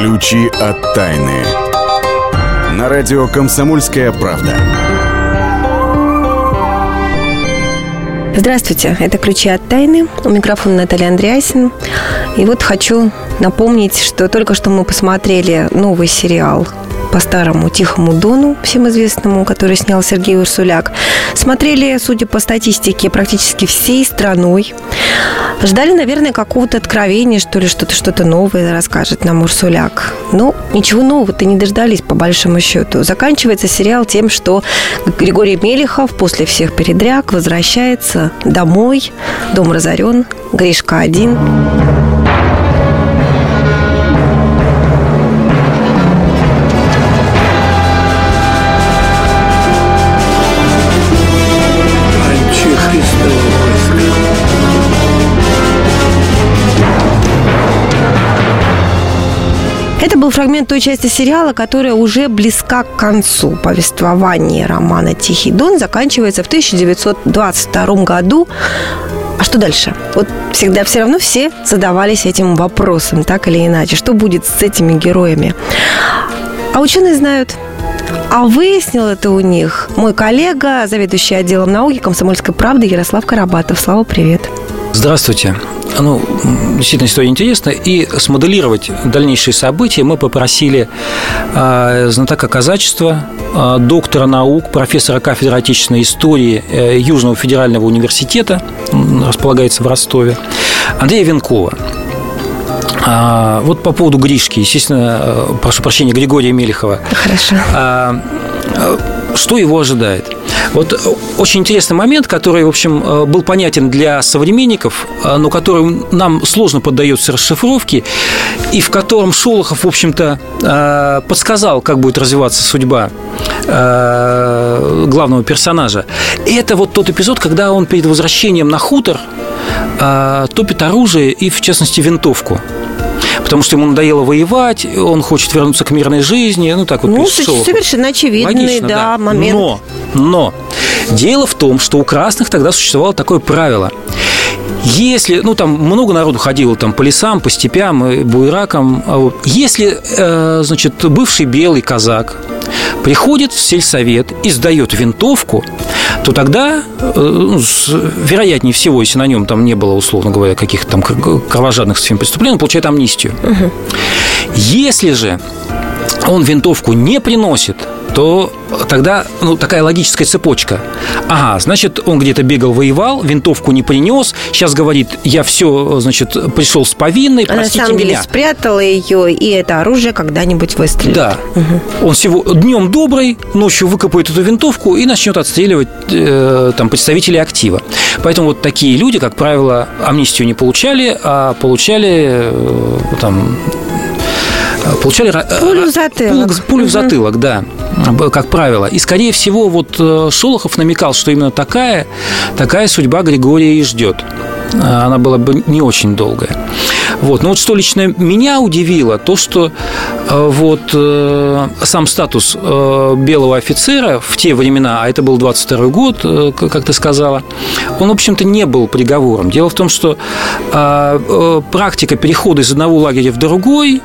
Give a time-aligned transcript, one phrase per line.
[0.00, 1.42] Ключи от тайны.
[2.76, 4.54] На радио «Комсомольская правда».
[8.36, 10.06] Здравствуйте, это «Ключи от тайны».
[10.22, 11.72] У микрофона Наталья Андреасин.
[12.36, 13.10] И вот хочу
[13.40, 16.68] напомнить, что только что мы посмотрели новый сериал
[17.10, 20.92] по старому Тихому Дону, всем известному, который снял Сергей Урсуляк.
[21.34, 24.74] Смотрели, судя по статистике, практически всей страной.
[25.62, 30.14] Ждали, наверное, какого-то откровения, что ли, что-то что-то новое расскажет нам Урсуляк.
[30.32, 33.02] Но ничего нового-то не дождались, по большому счету.
[33.02, 34.62] Заканчивается сериал тем, что
[35.18, 39.12] Григорий Мелехов после всех передряг возвращается домой.
[39.54, 41.36] Дом разорен, Гришка один.
[60.00, 63.58] Это был фрагмент той части сериала, которая уже близка к концу.
[63.62, 68.46] Повествование романа «Тихий дон» заканчивается в 1922 году.
[69.38, 69.94] А что дальше?
[70.14, 73.96] Вот всегда все равно все задавались этим вопросом, так или иначе.
[73.96, 75.54] Что будет с этими героями?
[76.74, 77.56] А ученые знают,
[78.30, 83.80] а выяснил это у них мой коллега, заведующий отделом науки комсомольской правды Ярослав Карабатов.
[83.80, 84.42] Слава, привет.
[84.92, 85.56] Здравствуйте.
[85.98, 86.20] Ну,
[86.76, 87.74] действительно, история интересная.
[87.74, 90.88] И смоделировать дальнейшие события мы попросили
[91.54, 98.62] э, знатока казачества, э, доктора наук, профессора кафедры отечественной истории э, Южного федерального университета,
[99.26, 100.36] располагается в Ростове,
[101.00, 101.72] Андрея Венкова.
[103.04, 107.00] А, вот по поводу Гришки, естественно, прошу прощения, Григория Мелехова.
[107.10, 107.56] Хорошо.
[107.74, 108.20] А,
[109.38, 110.36] что его ожидает?
[110.74, 111.00] Вот
[111.38, 117.32] очень интересный момент, который, в общем, был понятен для современников, но который нам сложно поддается
[117.32, 118.04] расшифровке,
[118.72, 123.10] и в котором Шолохов, в общем-то, подсказал, как будет развиваться судьба
[123.66, 126.04] главного персонажа.
[126.44, 129.18] Это вот тот эпизод, когда он перед возвращением на хутор
[130.54, 132.60] топит оружие и, в частности, винтовку
[133.48, 137.26] потому что ему надоело воевать, он хочет вернуться к мирной жизни, ну так вот Ну,
[137.26, 139.58] совершенно очевидный, Логично, да, да, момент.
[139.58, 139.80] Но,
[140.12, 140.54] но,
[141.12, 143.90] дело в том, что у красных тогда существовало такое правило.
[144.84, 149.02] Если, ну, там много народу ходило там по лесам, по степям, буеракам.
[149.06, 152.36] А если, э, значит, бывший белый казак
[153.02, 155.64] приходит в сельсовет и сдает винтовку,
[156.28, 157.58] то тогда, э, ну,
[157.88, 162.58] вероятнее всего, если на нем там не было, условно говоря, каких-то там кровожадных преступлений, он
[162.58, 163.32] получает амнистию.
[163.42, 163.72] Угу.
[164.54, 165.40] Если же
[166.26, 167.78] он винтовку не приносит,
[168.14, 168.52] то
[168.88, 170.80] тогда ну, такая логическая цепочка.
[171.28, 176.84] Ага, значит, он где-то бегал, воевал, винтовку не принес, сейчас говорит, я все, значит, пришел
[176.84, 178.22] с повинной, а простите на самом деле меня.
[178.22, 181.14] спрятала ее, и это оружие когда-нибудь выстрелит.
[181.14, 181.36] Да.
[181.54, 182.08] Угу.
[182.08, 187.82] Он всего днем добрый, ночью выкопает эту винтовку и начнет отстреливать э, там представителей актива.
[188.22, 193.56] Поэтому вот такие люди, как правило, амнистию не получали, а получали э, там
[195.02, 196.48] получали пулю в затылок.
[196.48, 197.64] Пулю, пулю в затылок, да
[198.32, 198.86] как правило.
[198.86, 202.06] И, скорее всего, вот э, Шолохов намекал, что именно такая,
[202.56, 204.16] такая судьба Григория и ждет.
[204.74, 206.68] А, она была бы не очень долгая.
[207.22, 207.42] Вот.
[207.42, 209.70] Но вот что лично меня удивило, то, что
[210.28, 216.54] э, вот э, сам статус белого офицера в те времена, а это был 22 год,
[216.54, 217.42] как ты сказала,
[217.98, 219.50] он, в общем-то, не был приговором.
[219.50, 220.18] Дело в том, что
[220.70, 224.02] практика перехода из одного лагеря в другой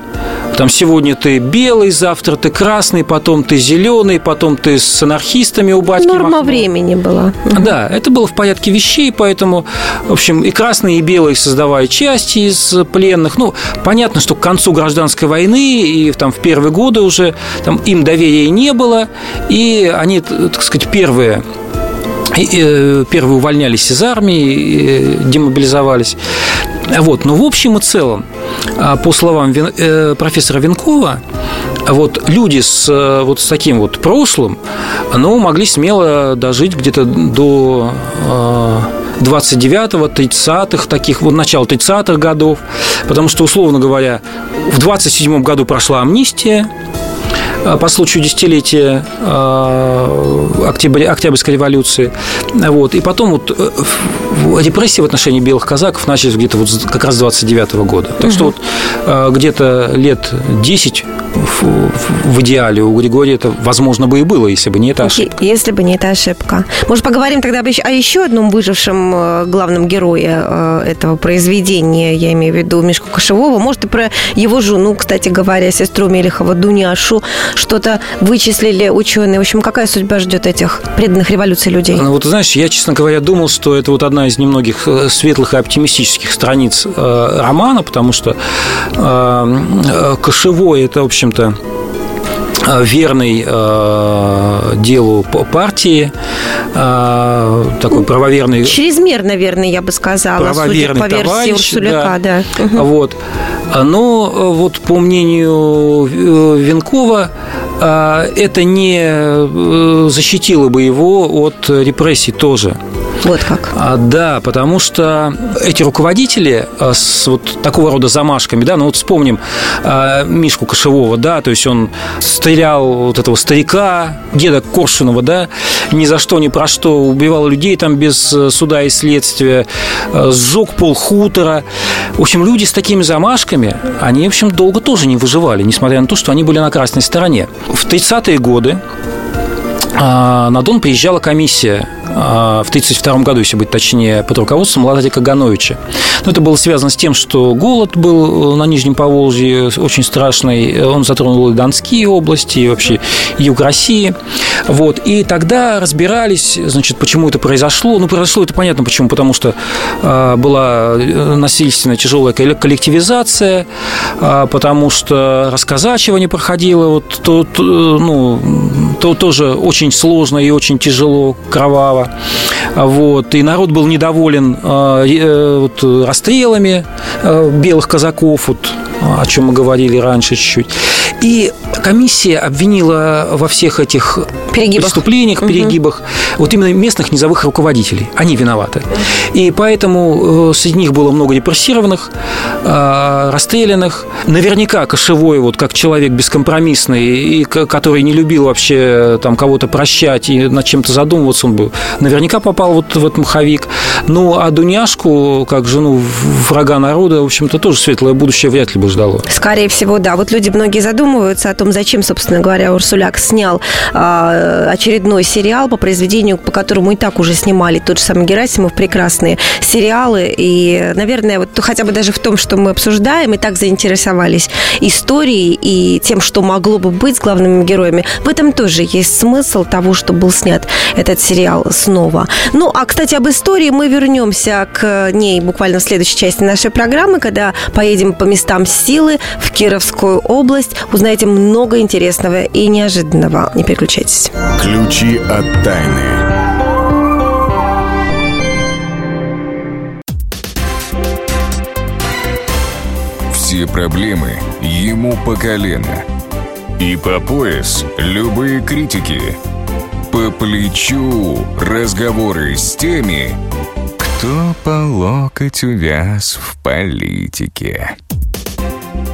[0.58, 5.82] там сегодня ты белый, завтра ты красный, потом ты зеленый, потом ты с анархистами у
[5.82, 6.44] батьки Норма махнул.
[6.44, 7.32] времени была.
[7.46, 9.66] Да, это было в порядке вещей, поэтому,
[10.08, 13.38] в общем, и красные, и белые создавали части из пленных.
[13.38, 18.04] Ну, понятно, что к концу гражданской войны и там в первые годы уже там, им
[18.04, 19.10] доверия не было,
[19.50, 21.44] и они, так сказать, первые
[22.36, 26.18] э, первые увольнялись из армии, демобилизовались.
[27.00, 27.26] Вот.
[27.26, 28.26] Но в общем и целом,
[29.04, 31.20] по словам э, профессора Венкова,
[31.88, 34.58] вот люди с э, вот с таким вот прошлым,
[35.16, 37.92] ну, могли смело дожить где-то до
[39.20, 42.60] 29-го, э, 30-х, таких вот начала 30-х годов,
[43.08, 44.22] потому что, условно говоря,
[44.72, 46.70] в 27-м году прошла амнистия,
[47.80, 49.06] по случаю десятилетия
[50.68, 52.12] Октябрьской революции.
[52.54, 52.96] Вот.
[52.96, 53.52] И потом вот
[54.60, 58.10] репрессии в отношении белых казаков начались где-то вот как раз с 29 -го года.
[58.10, 58.32] Так угу.
[58.32, 58.56] что вот
[59.34, 61.06] где-то лет 10
[61.36, 61.64] в,
[62.26, 65.44] в идеале у Григория это, возможно, бы и было, если бы не эта ошибка.
[65.44, 66.66] Если бы не эта ошибка.
[66.88, 72.54] Может, поговорим тогда о еще одном выжившем э, главном герое э, этого произведения, я имею
[72.54, 73.60] в виду Мишку Кошевого.
[73.60, 77.24] Может, и про его жену, кстати говоря, сестру Мелехова, Дуняшу,
[77.56, 79.40] что-то вычислили ученые.
[79.40, 81.98] В общем, какая судьба ждет этих преданных революции людей?
[82.00, 85.54] Ну, вот, знаешь, я, честно говоря, думал, что это вот одна из немногих э, светлых
[85.54, 88.36] и оптимистических страниц э, романа, потому что
[88.96, 91.56] э, Кошевой– это, в общем-то,
[92.66, 96.12] Э, верный э, делу партии,
[96.74, 98.66] э, такой правоверный...
[98.66, 102.44] Чрезмерно верный, я бы сказала, правоверный судя по версии товарищ, Урсуляка, да.
[102.58, 102.84] да.
[102.84, 103.16] Вот.
[103.84, 107.32] Но вот по мнению э, Венкова,
[107.82, 112.78] э, это не э, защитило бы его от репрессий тоже.
[113.24, 113.72] Вот как.
[113.76, 118.96] А, да, потому что эти руководители а, с вот такого рода замашками, да, ну вот
[118.96, 119.40] вспомним
[119.84, 121.90] а, Мишку Кошевого, да, то есть он
[122.20, 125.48] стрелял вот этого старика, деда Коршунова, да,
[125.92, 129.68] ни за что, ни про что, убивал людей там без э, суда и следствия,
[130.12, 131.64] э, сжег пол хутора.
[132.18, 136.08] В общем, люди с такими замашками, они, в общем, долго тоже не выживали, несмотря на
[136.08, 137.48] то, что они были на красной стороне.
[137.68, 138.80] В 30-е годы
[139.94, 145.78] на Дон приезжала комиссия а, в 1932 году, если быть точнее, под руководством Владимира Кагановича.
[146.26, 150.84] Но это было связано с тем, что голод был на Нижнем Поволжье очень страшный.
[150.86, 153.00] Он затронул и Донские области, и вообще
[153.38, 154.14] юг России.
[154.68, 155.00] Вот.
[155.06, 158.00] И тогда разбирались, значит, почему это произошло.
[158.00, 159.08] Ну, произошло это понятно почему.
[159.08, 159.56] Потому что
[160.02, 163.68] а, была насильственная тяжелая коллективизация,
[164.20, 168.40] а, потому что расказачивание проходило, вот, то, то, ну,
[169.00, 171.93] то тоже очень сложно и очень тяжело, кроваво.
[172.76, 173.36] Вот.
[173.36, 176.86] И народ был недоволен э, э, вот, расстрелами
[177.24, 178.70] э, белых казаков, вот,
[179.02, 180.68] о чем мы говорили раньше чуть-чуть.
[181.22, 181.52] И
[181.84, 184.18] комиссия обвинила во всех этих
[184.54, 184.86] перегибах.
[184.86, 185.48] преступлениях, угу.
[185.50, 186.02] перегибах
[186.38, 188.10] вот именно местных низовых руководителей.
[188.16, 188.82] Они виноваты.
[189.34, 192.10] И поэтому э, среди них было много репрессированных,
[192.64, 194.06] э, расстрелянных.
[194.28, 200.48] Наверняка Кошевой, вот как человек бескомпромиссный, и который не любил вообще там кого-то прощать и
[200.48, 203.68] над чем-то задумываться, он бы наверняка попал вот в этот маховик.
[204.08, 206.02] Ну, а Дуняшку, как жену
[206.50, 209.22] врага народа, в общем-то, тоже светлое будущее вряд ли бы ждало.
[209.30, 210.16] Скорее всего, да.
[210.16, 213.62] Вот люди многие задумываются о том, зачем, собственно говоря, Урсуляк снял
[213.94, 218.74] э, очередной сериал по произведению, по которому и так уже снимали тот же самый Герасимов,
[218.74, 220.34] прекрасные сериалы.
[220.38, 224.50] И, наверное, вот хотя бы даже в том, что мы обсуждаем, и так заинтересовались
[224.80, 229.66] историей и тем, что могло бы быть с главными героями, в этом тоже есть смысл
[229.66, 232.28] того, что был снят этот сериал снова.
[232.54, 237.20] Ну, а, кстати, об истории мы вернемся к ней буквально в следующей части нашей программы,
[237.20, 243.52] когда поедем по местам силы в Кировскую область, узнаете много интересного и неожиданного.
[243.56, 244.32] Не переключайтесь.
[244.62, 246.24] Ключи от тайны.
[253.34, 256.04] Все проблемы ему по колено.
[256.80, 259.22] И по пояс любые критики.
[260.12, 263.36] По плечу разговоры с теми,
[263.98, 267.96] кто по локоть увяз в политике.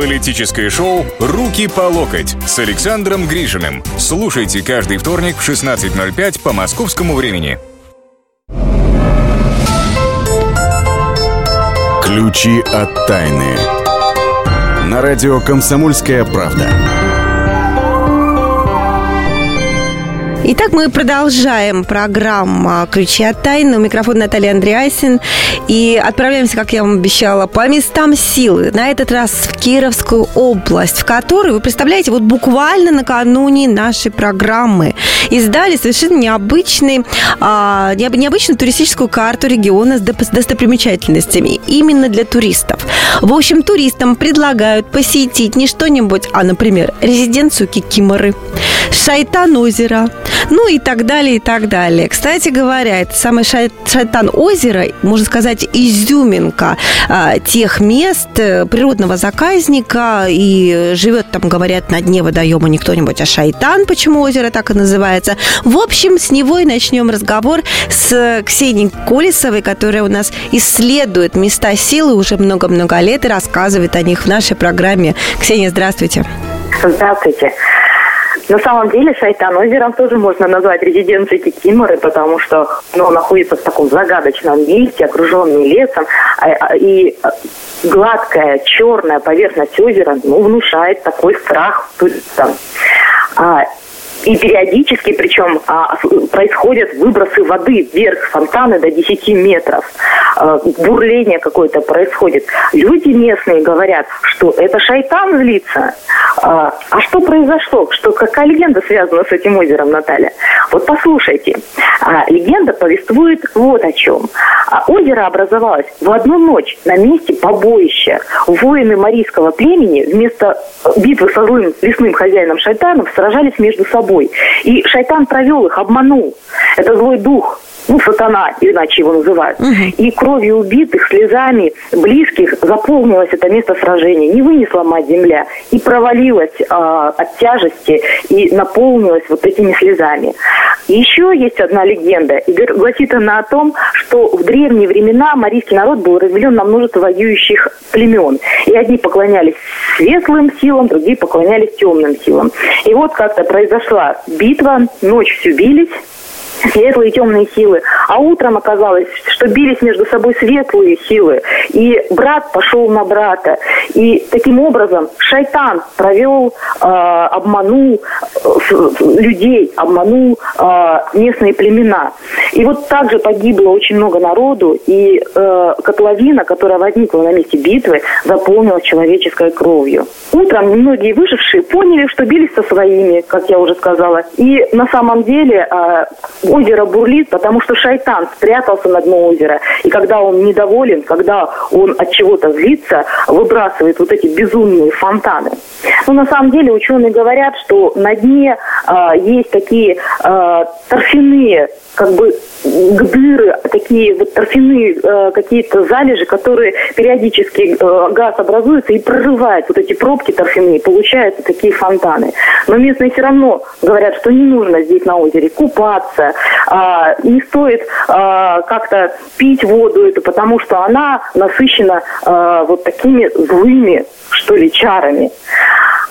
[0.00, 3.84] Политическое шоу «Руки по локоть» с Александром Грижиным.
[3.98, 7.58] Слушайте каждый вторник в 16.05 по московскому времени.
[12.02, 13.58] Ключи от тайны.
[14.86, 17.09] На радио «Комсомольская правда».
[20.52, 23.76] Итак, мы продолжаем программу «Ключи от тайны».
[23.76, 25.20] У микрофона Наталья Андреасин.
[25.68, 28.72] И отправляемся, как я вам обещала, по местам силы.
[28.72, 34.96] На этот раз в Кировскую область, в которой, вы представляете, вот буквально накануне нашей программы
[35.30, 37.04] издали совершенно необычный,
[37.38, 42.84] а, необычную туристическую карту региона с достопримечательностями именно для туристов.
[43.22, 48.34] В общем, туристам предлагают посетить не что-нибудь, а, например, резиденцию Кикиморы,
[48.90, 50.10] Шайтан озеро,
[50.48, 52.08] Ну и так далее, и так далее.
[52.08, 56.76] Кстати говоря, это самый Шайтан озеро, можно сказать, изюминка
[57.08, 60.26] а, тех мест э, природного заказника.
[60.28, 64.74] И живет там, говорят, на дне водоема не кто-нибудь, а Шайтан, почему озеро так и
[64.74, 65.36] называется.
[65.64, 71.76] В общем, с него и начнем разговор с Ксенией Колесовой, которая у нас исследует места
[71.76, 75.14] силы уже много-много лет и рассказывает о них в нашей программе.
[75.40, 76.24] Ксения, здравствуйте.
[76.82, 77.52] Здравствуйте.
[78.48, 83.62] На самом деле Шайтан озером тоже можно назвать резиденцией Кикиморы, потому что оно находится в
[83.62, 86.06] таком загадочном месте, окруженный лесом,
[86.38, 87.16] а, а, и
[87.84, 92.54] гладкая черная поверхность озера ну, внушает такой страх туристам.
[94.24, 95.96] И периодически, причем, а,
[96.30, 99.84] происходят выбросы воды вверх, фонтаны до 10 метров.
[100.36, 102.44] А, бурление какое-то происходит.
[102.72, 105.94] Люди местные говорят, что это шайтан злится.
[106.42, 107.88] А, а что произошло?
[107.92, 110.32] Что, какая легенда связана с этим озером, Наталья?
[110.70, 111.56] Вот послушайте.
[112.28, 114.28] Легенда повествует вот о чем.
[114.86, 118.20] Озеро образовалось в одну ночь на месте побоища.
[118.46, 120.56] Воины марийского племени вместо
[120.96, 124.09] битвы со злым лесным хозяином шайтаном сражались между собой.
[124.64, 126.34] И шайтан провел их, обманул.
[126.76, 127.60] Это злой дух,
[127.90, 129.58] ну, сатана, иначе его называют.
[129.58, 129.94] Угу.
[129.98, 134.32] И кровью убитых, слезами близких заполнилось это место сражения.
[134.32, 140.34] Не вынесла мать земля и провалилась э, от тяжести и наполнилась вот этими слезами.
[140.86, 142.38] И еще есть одна легенда.
[142.38, 147.00] И гласит она о том, что в древние времена марийский народ был разделен на множество
[147.00, 148.38] воюющих племен.
[148.66, 149.54] И одни поклонялись
[149.96, 152.52] светлым силам, другие поклонялись темным силам.
[152.84, 155.90] И вот как-то произошла битва, ночь все бились,
[156.68, 157.82] светлые и темные силы.
[158.08, 161.42] А утром оказалось, что бились между собой светлые силы.
[161.70, 163.58] И брат пошел на брата.
[163.94, 168.00] И таким образом шайтан провел, э, обманул
[168.44, 172.12] э, людей, обманул э, местные племена.
[172.52, 174.78] И вот также погибло очень много народу.
[174.86, 180.06] И э, котловина, которая возникла на месте битвы, заполнилась человеческой кровью.
[180.32, 184.22] Утром многие выжившие поняли, что бились со своими, как я уже сказала.
[184.36, 186.04] И на самом деле э,
[186.50, 189.60] озеро бурлит, потому что шайтан спрятался на дно озера.
[189.84, 195.50] И когда он недоволен, когда он от чего-то злится, выбрасывает вот эти безумные фонтаны.
[196.06, 202.12] Но на самом деле ученые говорят, что на дне э, есть такие э, торфяные как
[202.12, 209.66] бы дыры, такие вот торфяные э, какие-то залежи, которые периодически э, газ образуется и прорывает
[209.68, 212.32] вот эти пробки торфяные, получаются такие фонтаны.
[212.66, 216.32] Но местные все равно говорят, что не нужно здесь на озере купаться,
[216.70, 223.28] э, не стоит э, как-то пить воду эту, потому что она насыщена э, вот такими
[223.34, 225.30] злыми, что ли, чарами.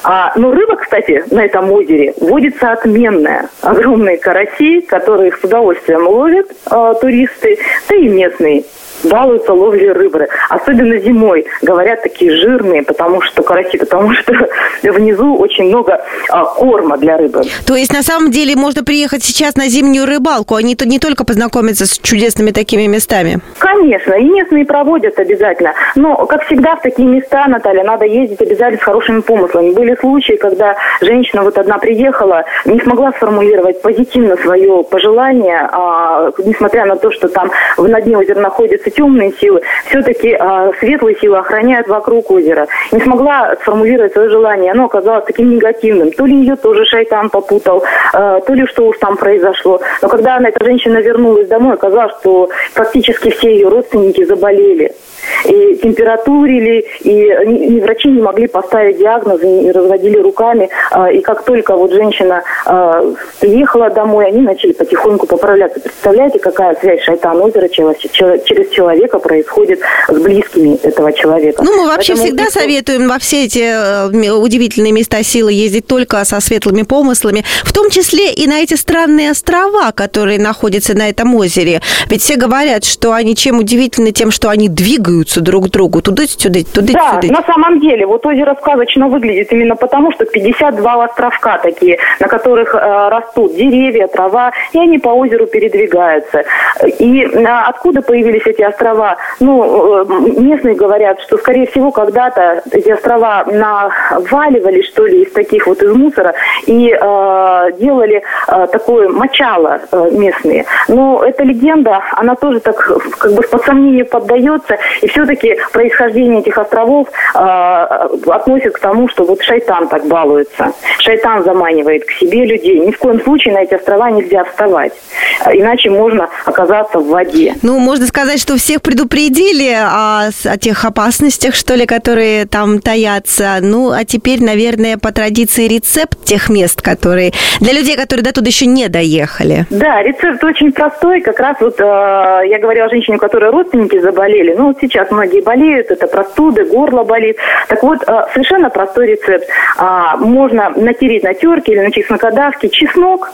[0.04, 3.50] А, но рыба, кстати, на этом озере водится отменная.
[3.62, 7.60] Огромные караси, которые с удовольствием ловят э, туристы,
[7.90, 8.64] да и местные
[9.04, 10.28] балуются ловлей рыбы.
[10.50, 11.46] Особенно зимой.
[11.62, 14.34] Говорят, такие жирные, потому что караси, потому что
[14.84, 17.44] внизу очень много а, корма для рыбы.
[17.66, 21.24] То есть, на самом деле, можно приехать сейчас на зимнюю рыбалку, а не, не только
[21.24, 23.40] познакомиться с чудесными такими местами?
[23.60, 25.74] Конечно, и местные проводят обязательно.
[25.96, 29.72] Но, как всегда, в такие места, Наталья, надо ездить обязательно с хорошими помыслами.
[29.72, 36.86] Были случаи, когда женщина вот одна приехала, не смогла сформулировать позитивно свое пожелание, а, несмотря
[36.86, 41.18] на то, что там в на дне озера находится находятся темные силы, все-таки э, светлые
[41.20, 42.68] силы охраняют вокруг озера.
[42.92, 46.12] Не смогла сформулировать свое желание, оно оказалось таким негативным.
[46.12, 49.82] То ли ее тоже шайтан попутал, э, то ли что уж там произошло.
[50.02, 54.92] Но когда она, эта женщина вернулась домой, оказалось, что практически все ее родственники заболели
[55.46, 60.70] и температурили, и ни врачи не могли поставить диагноз, не разводили руками.
[60.92, 63.04] А, и как только вот женщина а,
[63.40, 65.80] приехала домой, они начали потихоньку поправляться.
[65.80, 71.64] Представляете, какая связь шайтан озера через человека происходит с близкими этого человека.
[71.64, 72.52] Ну, мы вообще Поэтому всегда это...
[72.52, 77.90] советуем во все эти э, удивительные места силы ездить только со светлыми помыслами, в том
[77.90, 81.82] числе и на эти странные острова, которые находятся на этом озере.
[82.10, 86.60] Ведь все говорят, что они чем удивительны тем, что они двигаются двигаются друг другу, туда-сюда,
[86.74, 87.20] туда-сюда.
[87.22, 92.28] Да, на самом деле, вот озеро сказочно выглядит именно потому, что 52 островка такие, на
[92.28, 96.44] которых э, растут деревья, трава, и они по озеру передвигаются.
[97.00, 99.18] И э, откуда появились эти острова?
[99.40, 100.06] Ну, э,
[100.40, 105.94] местные говорят, что, скорее всего, когда-то эти острова наваливали, что ли, из таких вот из
[105.94, 106.34] мусора
[106.66, 110.66] и э, делали э, такое мочало э, местные.
[110.88, 112.76] Но эта легенда, она тоже так
[113.18, 119.26] как бы под сомнению поддается, и все-таки происхождение этих островов э, относит к тому, что
[119.26, 120.74] вот шайтан так балуется.
[121.00, 122.80] Шайтан заманивает к себе людей.
[122.80, 124.94] Ни в коем случае на эти острова нельзя вставать.
[125.52, 127.56] Иначе можно оказаться в воде.
[127.62, 133.58] Ну, можно сказать, что всех предупредили о, о тех опасностях, что ли, которые там таятся.
[133.62, 137.32] Ну, а теперь, наверное, по традиции рецепт тех мест, которые...
[137.60, 139.66] Для людей, которые до туда еще не доехали.
[139.70, 141.22] Да, рецепт очень простой.
[141.22, 144.54] Как раз вот э, я говорила о женщине, у которой родственники заболели.
[144.58, 147.38] Ну, вот сейчас многие болеют, это простуды, горло болит.
[147.68, 149.48] Так вот, э, совершенно простой рецепт.
[149.78, 153.32] А, можно натереть на терке или на чеснокодавке чеснок,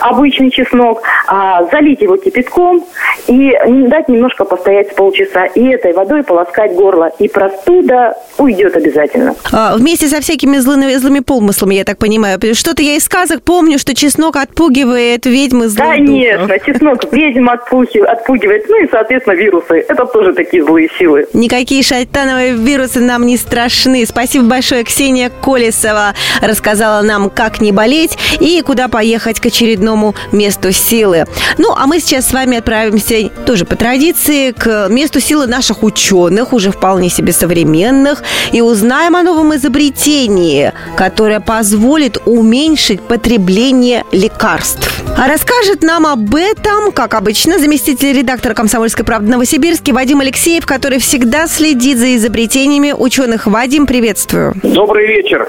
[0.00, 2.84] обычный чеснок, а, залить его кипятком
[3.26, 5.44] и дать немножко постоять с полчаса.
[5.46, 7.10] И этой водой полоскать горло.
[7.18, 9.34] И простуда уйдет обязательно.
[9.52, 12.38] А, вместе со всякими злыми, злыми помыслами, я так понимаю.
[12.52, 16.64] Что-то я из сказок помню, что чеснок отпугивает ведьмы злых Конечно, духов.
[16.66, 18.66] чеснок ведьм отпугивает.
[18.68, 19.84] Ну и, соответственно, вирусы.
[19.88, 21.26] Это тоже такие злые силы.
[21.32, 24.06] Никакие шайтановые вирусы нам не страшны.
[24.06, 24.84] Спасибо большое.
[24.84, 31.26] Ксения Колесова рассказала нам, как не болеть и куда поехать к очередному месту силы.
[31.58, 36.52] Ну, а мы сейчас с вами отправимся тоже по традиции к месту силы наших ученых,
[36.52, 44.97] уже вполне себе современных, и узнаем о новом изобретении, которое позволит уменьшить потребление лекарств.
[45.26, 51.48] Расскажет нам об этом, как обычно, заместитель редактора «Комсомольской правды» Новосибирске Вадим Алексеев, который всегда
[51.48, 53.48] следит за изобретениями ученых.
[53.48, 54.54] Вадим, приветствую.
[54.62, 55.48] Добрый вечер.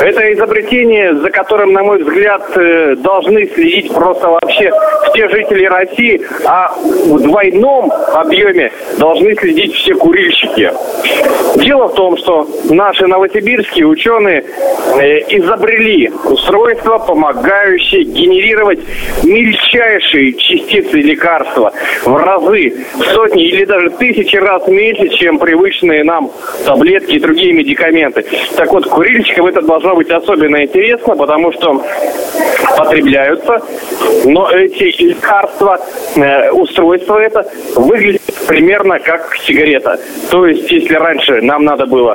[0.00, 4.70] Это изобретение, за которым, на мой взгляд, э, должны следить просто вообще
[5.14, 10.70] все жители России, а в двойном объеме должны следить все курильщики.
[11.56, 14.44] Дело в том, что наши новосибирские ученые
[15.00, 18.80] э, изобрели устройство, помогающее генерировать
[19.22, 21.72] мельчайшие частицы лекарства
[22.04, 26.30] в разы, в сотни или даже тысячи раз меньше, чем привычные нам
[26.64, 28.24] таблетки и другие медикаменты.
[28.56, 31.84] Так вот, курильщикам это должно быть особенно интересно, потому что
[32.76, 33.60] потребляются,
[34.24, 35.80] но эти лекарства,
[36.16, 39.98] э, устройство это выглядит примерно как сигарета.
[40.30, 42.14] То есть, если раньше нам надо было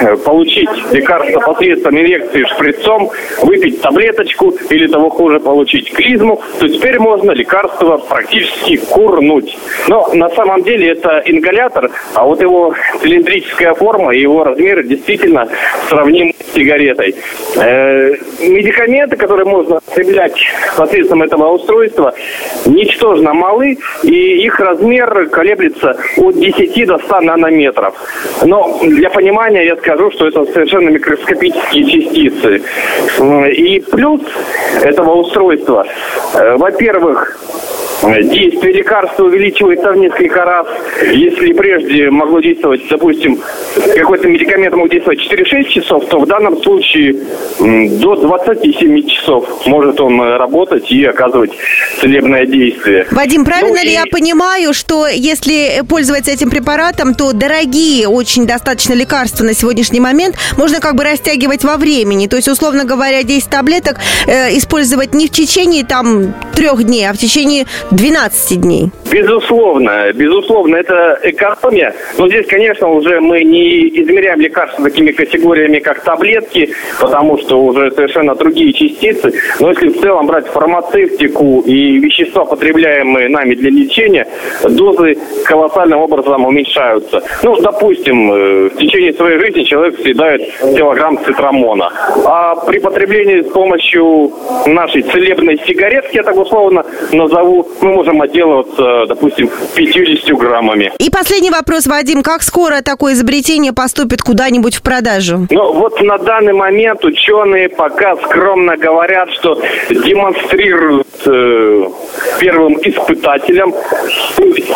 [0.00, 3.10] э, получить лекарство посредством инъекции шприцом,
[3.42, 9.56] выпить таблеточку или того хуже получить клизму, то теперь можно лекарство практически курнуть.
[9.88, 15.48] Но на самом деле это ингалятор, а вот его цилиндрическая форма и его размеры действительно
[15.88, 17.14] сравнимы с сигаретой.
[17.56, 20.34] Э, медикаменты, которые можно употреблять
[20.76, 22.14] посредством этого устройства,
[22.64, 25.65] ничтожно малы, и их размер колеблется
[26.16, 27.94] от 10 до 100 нанометров.
[28.44, 32.62] Но для понимания я скажу, что это совершенно микроскопические частицы.
[33.52, 34.20] И плюс
[34.82, 35.86] этого устройства,
[36.34, 37.38] э, во-первых,
[38.02, 40.66] Действие лекарства увеличивается в несколько раз.
[41.12, 43.40] Если прежде могло действовать, допустим,
[43.94, 47.16] какой-то медикамент мог действовать 4-6 часов, то в данном случае
[47.58, 51.52] до 27 часов может он работать и оказывать
[52.00, 53.06] целебное действие.
[53.10, 53.94] Вадим, правильно ну, ли и...
[53.94, 60.36] я понимаю, что если пользоваться этим препаратом, то дорогие очень достаточно лекарства на сегодняшний момент
[60.58, 62.26] можно как бы растягивать во времени?
[62.26, 67.12] То есть, условно говоря, 10 таблеток э, использовать не в течение там трех дней, а
[67.12, 68.90] в течение 12 дней.
[69.12, 71.94] Безусловно, безусловно, это экономия.
[72.18, 77.90] Но здесь, конечно, уже мы не измеряем лекарства такими категориями, как таблетки, потому что уже
[77.92, 79.32] совершенно другие частицы.
[79.60, 84.26] Но если в целом брать фармацевтику и вещества, потребляемые нами для лечения,
[84.64, 87.22] дозы колоссальным образом уменьшаются.
[87.42, 91.92] Ну, допустим, э, в течение своей жизни человек съедает килограмм цитрамона.
[92.24, 94.32] А при потреблении с помощью
[94.66, 100.92] нашей целебной сигаретки, я так условно назову, мы можем отделываться, допустим, 50 граммами.
[100.98, 102.22] И последний вопрос, Вадим.
[102.22, 105.46] Как скоро такое изобретение поступит куда-нибудь в продажу?
[105.50, 109.60] Ну, вот на данный момент ученые пока скромно говорят, что
[109.90, 111.84] демонстрируют э,
[112.40, 113.74] первым испытателям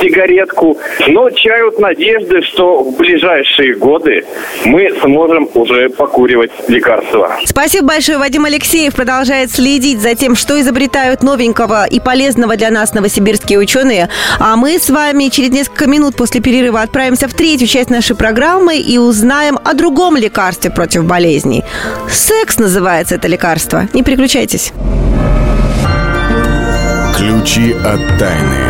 [0.01, 4.25] сигаретку, но чают надежды, что в ближайшие годы
[4.65, 7.37] мы сможем уже покуривать лекарства.
[7.45, 8.19] Спасибо большое.
[8.19, 14.09] Вадим Алексеев продолжает следить за тем, что изобретают новенького и полезного для нас новосибирские ученые.
[14.39, 18.79] А мы с вами через несколько минут после перерыва отправимся в третью часть нашей программы
[18.79, 21.65] и узнаем о другом лекарстве против болезней.
[22.09, 23.89] Секс называется это лекарство.
[23.93, 24.73] Не переключайтесь.
[27.17, 28.70] Ключи от тайны.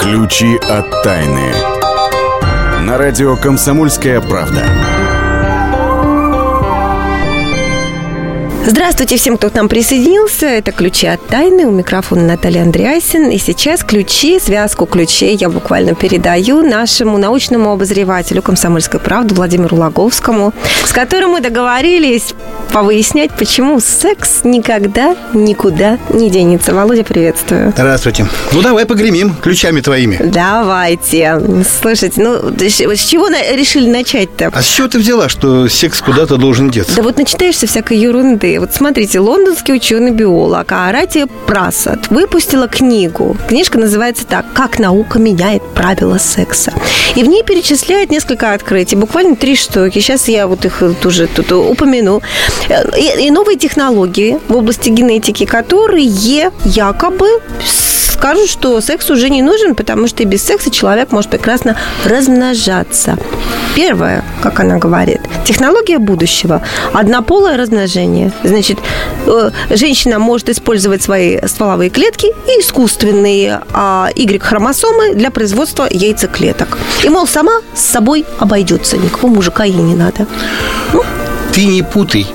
[0.00, 1.52] Ключи от тайны.
[2.86, 4.64] На радио «Комсомольская правда».
[8.64, 10.46] Здравствуйте всем, кто к нам присоединился.
[10.46, 11.66] Это «Ключи от тайны».
[11.66, 13.28] У микрофона Наталья Андреасин.
[13.28, 20.54] И сейчас ключи, связку ключей я буквально передаю нашему научному обозревателю «Комсомольской правды» Владимиру Логовскому,
[20.84, 22.34] с которым мы договорились
[22.70, 26.74] повыяснять, почему секс никогда никуда не денется.
[26.74, 27.72] Володя, приветствую.
[27.74, 28.26] Здравствуйте.
[28.52, 30.18] Ну, давай погремим ключами твоими.
[30.22, 31.40] Давайте.
[31.80, 34.50] Слушайте, ну, с чего решили начать-то?
[34.52, 36.96] А с чего ты взяла, что секс куда-то должен деться?
[36.96, 38.58] Да вот начитаешься всякой ерунды.
[38.60, 43.36] Вот смотрите, лондонский ученый-биолог Аратия Прасад выпустила книгу.
[43.48, 46.72] Книжка называется так «Как наука меняет правила секса».
[47.16, 49.98] И в ней перечисляет несколько открытий, буквально три штуки.
[49.98, 52.22] Сейчас я вот их тоже тут упомяну.
[52.96, 57.26] И, и новые технологии в области генетики, которые якобы
[58.20, 63.16] скажут, что секс уже не нужен, потому что и без секса человек может прекрасно размножаться.
[63.74, 66.60] Первое, как она говорит, технология будущего.
[66.92, 68.30] Однополое размножение.
[68.44, 68.78] Значит,
[69.26, 76.76] э, женщина может использовать свои стволовые клетки и искусственные а, Y-хромосомы для производства яйцеклеток.
[77.02, 78.98] И, мол, сама с собой обойдется.
[78.98, 80.26] Никакого мужика ей не надо.
[80.92, 81.02] Ну,
[81.60, 82.26] ты не путай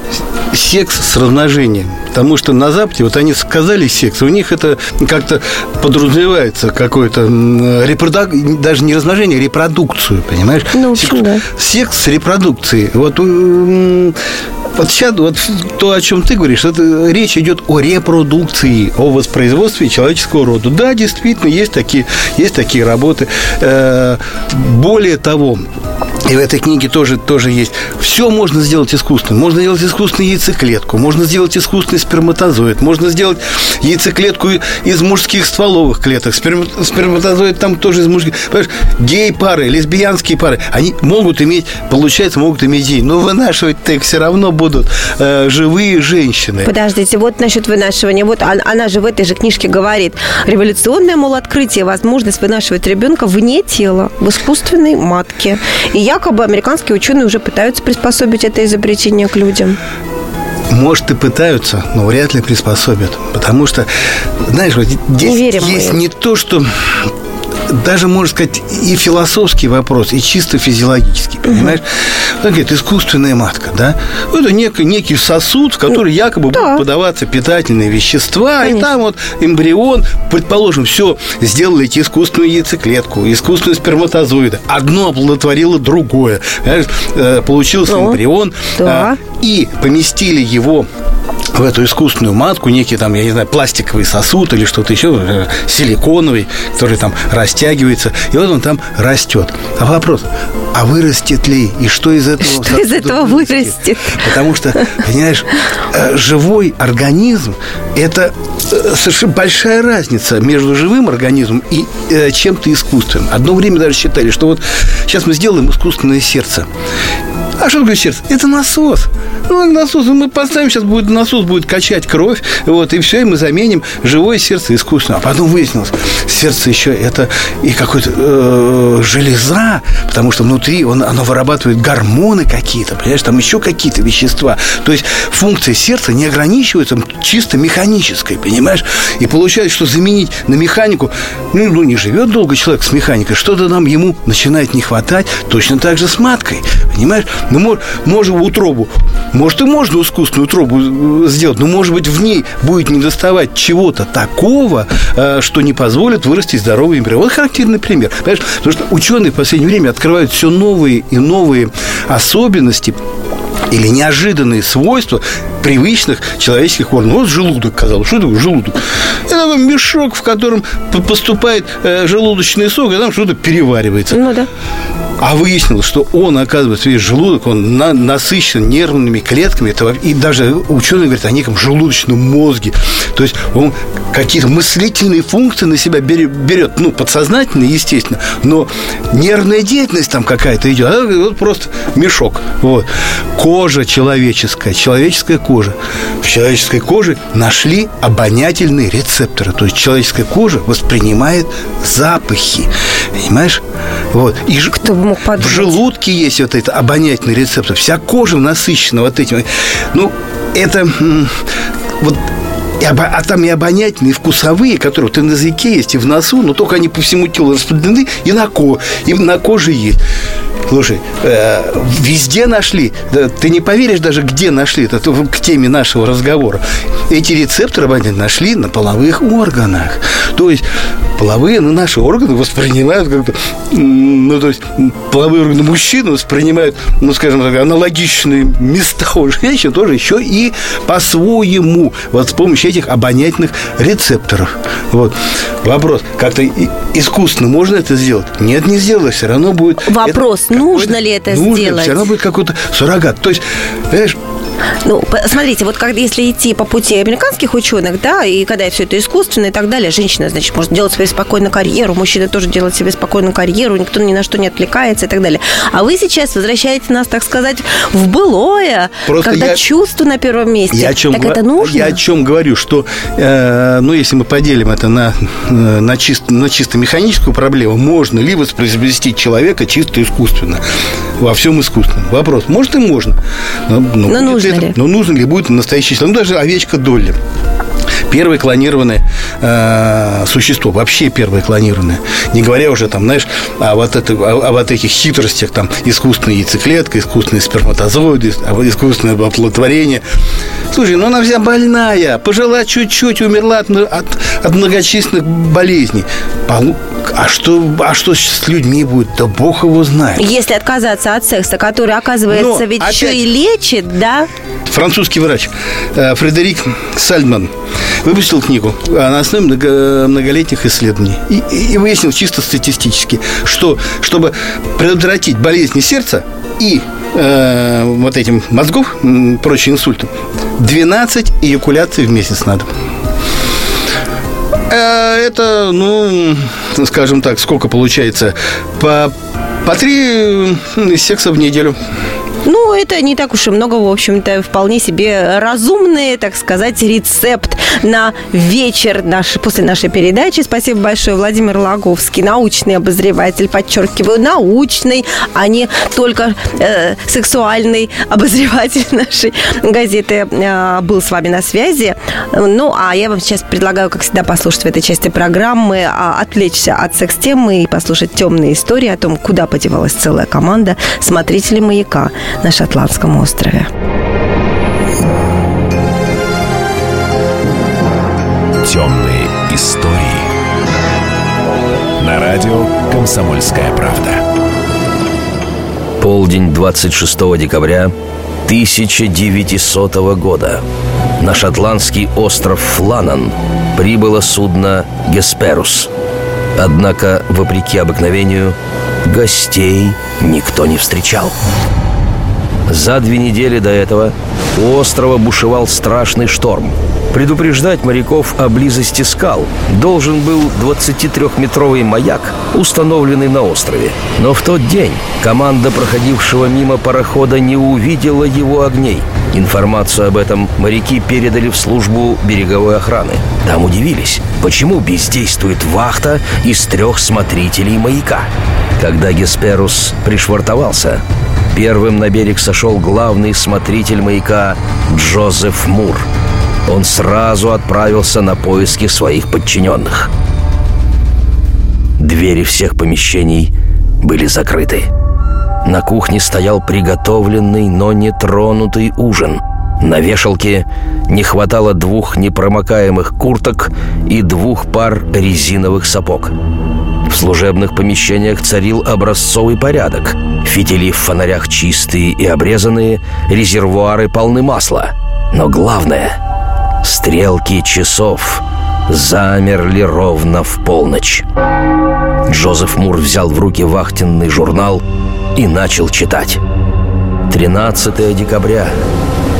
[0.53, 1.89] секс с размножением.
[2.09, 4.77] Потому что на Западе, вот они сказали секс, у них это
[5.09, 5.41] как-то
[5.81, 8.61] подразумевается какое-то репродук...
[8.61, 10.61] даже не размножение, а репродукцию, понимаешь?
[10.75, 11.39] Ну, секс, да.
[11.57, 12.91] секс с репродукцией.
[12.93, 13.17] Вот
[14.77, 15.37] вот сейчас вот
[15.79, 20.69] то, о чем ты говоришь, это речь идет о репродукции, о воспроизводстве человеческого рода.
[20.69, 22.05] Да, действительно, есть такие,
[22.37, 23.27] есть такие работы.
[23.61, 24.17] Э,
[24.53, 25.57] более того,
[26.29, 27.71] и в этой книге тоже, тоже есть.
[27.99, 29.39] Все можно сделать искусственно.
[29.39, 33.37] Можно сделать искусственную яйцеклетку, можно сделать искусственный сперматозоид, можно сделать
[33.81, 34.49] яйцеклетку
[34.83, 36.33] из мужских стволовых клеток.
[36.33, 38.33] Сперматозоид там тоже из мужских.
[38.49, 43.01] Понимаешь, гей-пары, лесбиянские пары, они могут иметь, получается, могут иметь детей.
[43.03, 44.87] Но вынашивать-то их все равно будут
[45.19, 46.63] э, живые женщины.
[46.63, 48.25] Подождите, вот насчет вынашивания.
[48.25, 50.15] Вот она, она же в этой же книжке говорит.
[50.47, 55.59] Революционное, мол, открытие, возможность вынашивать ребенка вне тела, в искусственной матке.
[55.93, 59.77] И я якобы американские ученые уже пытаются приспособить это изобретение к людям.
[60.71, 63.11] Может, и пытаются, но вряд ли приспособят.
[63.33, 63.85] Потому что,
[64.47, 65.99] знаешь, вот здесь не есть мы.
[65.99, 66.63] не то, что
[67.71, 71.79] даже, можно сказать, и философский вопрос, и чисто физиологический, понимаешь?
[71.79, 72.47] Угу.
[72.47, 73.97] Он говорит, искусственная матка, да?
[74.33, 76.61] Это некий, некий сосуд, в который якобы да.
[76.61, 78.77] будут подаваться питательные вещества, Конечно.
[78.77, 84.59] и там вот эмбрион, предположим, все, сделали эти искусственную яйцеклетку, искусственные сперматозоиды.
[84.67, 86.41] Одно оплодотворило другое.
[86.63, 86.85] Понимаешь?
[87.15, 88.85] Э, получился ну, эмбрион, да.
[89.11, 90.85] А, и поместили его
[91.57, 95.45] в эту искусственную матку некий там, я не знаю, пластиковый сосуд или что-то еще, э,
[95.67, 99.53] силиконовый, который там растягивается, и вот он там растет.
[99.79, 100.23] А вопрос,
[100.73, 103.97] а вырастет ли, и что из этого Что из этого вырастет?
[104.27, 104.73] Потому что,
[105.05, 105.45] понимаешь,
[105.93, 107.55] э, живой организм–
[107.95, 108.33] это
[108.71, 111.85] э, совершенно большая разница между живым организмом и
[112.31, 113.29] чем-то искусственным.
[113.31, 114.59] Одно время даже считали, что вот
[115.05, 116.65] сейчас мы сделаем искусственное сердце.
[117.61, 118.21] А что такое сердце?
[118.29, 119.07] Это насос.
[119.49, 123.37] Ну, насос, мы поставим, сейчас будет насос будет качать кровь, вот, и все, и мы
[123.37, 125.17] заменим живое сердце искусственно.
[125.17, 125.89] А потом выяснилось,
[126.27, 127.29] сердце еще это
[127.63, 133.59] и какой-то э, железа, потому что внутри он, оно вырабатывает гормоны какие-то, понимаешь, там еще
[133.59, 134.57] какие-то вещества.
[134.83, 138.83] То есть функция сердца не ограничивается чисто механической, понимаешь?
[139.19, 141.11] И получается, что заменить на механику,
[141.53, 145.77] ну, ну не живет долго человек с механикой, что-то нам ему начинает не хватать, точно
[145.77, 146.59] так же с маткой,
[146.95, 147.25] понимаешь?
[147.51, 148.87] Ну, можем утробу
[149.35, 154.87] может, и можно искусственную трубу сделать, но, может быть, в ней будет недоставать чего-то такого,
[155.15, 157.23] э, что не позволит вырасти здоровый эмбрион.
[157.23, 158.11] Вот характерный пример.
[158.19, 158.39] Понимаешь?
[158.57, 161.69] Потому что ученые в последнее время открывают все новые и новые
[162.07, 162.93] особенности
[163.71, 165.21] или неожиданные свойства
[165.63, 167.19] привычных человеческих органов.
[167.19, 168.07] Вот желудок, казалось.
[168.07, 168.75] Что такое желудок?
[169.25, 170.63] Это такой мешок, в котором
[171.07, 174.15] поступает э, желудочный сок, и там что-то переваривается.
[174.15, 174.47] Ну да.
[175.19, 179.69] А выяснилось, что он, оказывается, весь желудок, он на, насыщен нервными клетками.
[179.69, 182.73] Это, и даже ученые говорят о неком желудочном мозге.
[183.15, 183.73] То есть он
[184.13, 188.67] какие-то мыслительные функции на себя берет, ну, подсознательно, естественно, но
[189.13, 190.87] нервная деятельность там какая-то идет.
[190.87, 192.41] А вот просто мешок.
[192.61, 192.85] Вот.
[193.37, 195.73] Кожа человеческая, человеческая кожа.
[196.21, 199.51] В человеческой коже нашли обонятельные рецепторы.
[199.53, 201.47] То есть человеческая кожа воспринимает
[201.83, 202.67] запахи.
[203.11, 203.61] Понимаешь?
[204.13, 204.35] Вот.
[204.47, 205.45] И Кто бы мог подумать?
[205.45, 207.75] в желудке есть вот это обонятельный рецептор.
[207.77, 209.43] Вся кожа насыщена вот этим.
[209.93, 210.11] Ну,
[210.53, 210.87] это
[212.01, 212.15] вот
[212.81, 215.97] и обо- а там и обонятельные, и вкусовые, которые вот и на языке есть, и
[215.97, 219.71] в носу, но только они по всему телу распределены, и на, ко, и на коже
[219.71, 219.99] есть.
[220.69, 222.93] Слушай, э, везде нашли.
[223.11, 224.85] Да, ты не поверишь даже, где нашли.
[224.85, 226.61] Это к теме нашего разговора.
[227.09, 229.99] Эти рецепторы обонятельные нашли на половых органах.
[230.35, 230.63] То есть
[231.17, 233.33] половые, ну, наши органы воспринимают как-то,
[233.71, 234.61] ну, то есть
[235.11, 240.53] половые органы мужчины воспринимают, ну, скажем так, аналогичные места у женщин тоже еще и
[240.87, 244.55] по-своему, вот с помощью этих обонятельных рецепторов.
[244.91, 245.13] Вот.
[245.63, 246.43] Вопрос, как-то
[246.93, 248.25] искусственно можно это сделать?
[248.39, 249.81] Нет, не сделать, все равно будет...
[249.87, 251.81] Вопрос, это нужно ли это нужно, сделать?
[251.83, 253.21] Все равно будет какой-то суррогат.
[253.21, 253.41] То есть,
[253.89, 254.15] понимаешь,
[254.85, 258.97] Ну, смотрите, вот когда, если идти по пути американских ученых, да, и когда все это
[258.97, 262.91] искусственно и так далее, женщина, значит, может делать себе спокойно карьеру, мужчина тоже делает себе
[262.91, 265.39] спокойно карьеру, никто ни на что не отвлекается и так далее.
[265.71, 267.57] А вы сейчас возвращаете нас, так сказать,
[267.93, 270.77] в былое, Просто когда я- чувство на первом месте.
[270.77, 271.77] Я о чем, так гва- это нужно?
[271.77, 272.85] я о чем говорю, что,
[273.17, 275.13] э, ну, если мы поделим это на,
[275.49, 280.59] э, на, чисто, на чисто механическую проблему, можно ли воспроизвести человека чисто искусственно,
[281.19, 282.09] во всем искусственном?
[282.11, 283.15] Вопрос, может и можно.
[283.69, 284.73] Но, Но будет нужно это- ли?
[284.75, 286.15] Но нужно ли будет настоящий человек?
[286.15, 287.13] Ну, даже овечка Долли.
[288.15, 289.01] Первое клонированное
[289.41, 291.99] э, существо, вообще первое клонированное.
[292.33, 293.27] Не говоря уже там, знаешь,
[293.59, 299.15] о вот, это, о, о вот этих хитростях, там, искусственная яйцеклетка, искусственные сперматозоиды, а искусственное
[299.15, 300.01] оплодотворение.
[300.73, 304.05] Слушай, ну она вся больная, пожила чуть-чуть, умерла от, от,
[304.43, 306.05] от многочисленных болезней.
[306.47, 306.77] Полу-
[307.13, 309.09] А что, а что с людьми будет?
[309.17, 310.21] Да бог его знает.
[310.21, 314.25] Если отказаться от секса, который, оказывается, Но ведь опять- еще и лечит, да?
[314.71, 315.49] Французский врач
[315.95, 316.59] э, Фредерик
[316.97, 317.49] Сальман
[318.05, 321.41] выпустил книгу на основе много- многолетних исследований и,
[321.73, 324.31] и- выяснил чисто статистически, что чтобы
[324.77, 326.23] предотвратить болезни сердца
[326.59, 326.81] и
[327.15, 328.95] э, вот этим мозгов,
[329.43, 330.07] прочие инсульты,
[330.59, 332.63] 12 эякуляций в месяц надо.
[334.71, 336.35] Э, Это, ну,
[336.85, 338.33] скажем так, сколько получается?
[338.79, 339.11] По,
[339.65, 340.55] по три
[340.97, 341.75] секса в неделю.
[342.75, 348.13] Это не так уж и много, в общем-то, вполне себе разумный, так сказать, рецепт на
[348.33, 350.41] вечер наш, после нашей передачи.
[350.41, 359.33] Спасибо большое, Владимир Лаговский, научный обозреватель, подчеркиваю, научный, а не только э, сексуальный обозреватель нашей
[359.63, 361.95] газеты э, был с вами на связи.
[362.33, 366.75] Ну, а я вам сейчас предлагаю, как всегда, послушать в этой части программы, а, отвлечься
[366.75, 372.11] от секс-темы и послушать темные истории о том, куда подевалась целая команда смотрителей маяка
[372.43, 373.67] на Шотландском острове.
[378.65, 379.93] Темные истории.
[382.07, 384.09] На радио «Комсомольская правда».
[386.01, 387.91] Полдень 26 декабря
[388.45, 390.59] 1900 года.
[391.21, 393.31] На шотландский остров Фланан
[393.77, 395.87] прибыло судно «Гесперус».
[396.59, 398.53] Однако, вопреки обыкновению,
[399.13, 401.31] гостей никто не встречал.
[402.69, 404.11] За две недели до этого
[404.57, 406.71] у острова бушевал страшный шторм.
[407.13, 409.45] Предупреждать моряков о близости скал
[409.79, 413.91] должен был 23-метровый маяк, установленный на острове.
[414.19, 414.91] Но в тот день
[415.23, 419.01] команда проходившего мимо парохода не увидела его огней.
[419.33, 423.13] Информацию об этом моряки передали в службу береговой охраны.
[423.47, 428.21] Там удивились, почему бездействует вахта из трех смотрителей маяка.
[428.81, 431.01] Когда Гесперус пришвартовался,
[431.55, 434.57] Первым на берег сошел главный смотритель маяка
[434.97, 435.95] Джозеф Мур.
[436.69, 440.09] Он сразу отправился на поиски своих подчиненных.
[441.97, 443.53] Двери всех помещений
[444.03, 444.83] были закрыты.
[445.65, 449.39] На кухне стоял приготовленный, но не тронутый ужин.
[449.81, 450.65] На вешалке
[451.09, 453.71] не хватало двух непромокаемых курток
[454.09, 456.31] и двух пар резиновых сапог.
[457.15, 460.17] В служебных помещениях царил образцовый порядок.
[460.45, 462.99] Фитили в фонарях чистые и обрезанные,
[463.29, 464.89] резервуары полны масла.
[465.33, 468.41] Но главное, стрелки часов
[468.89, 471.23] замерли ровно в полночь.
[472.31, 474.81] Джозеф Мур взял в руки вахтенный журнал
[475.37, 476.37] и начал читать.
[477.31, 478.67] 13 декабря.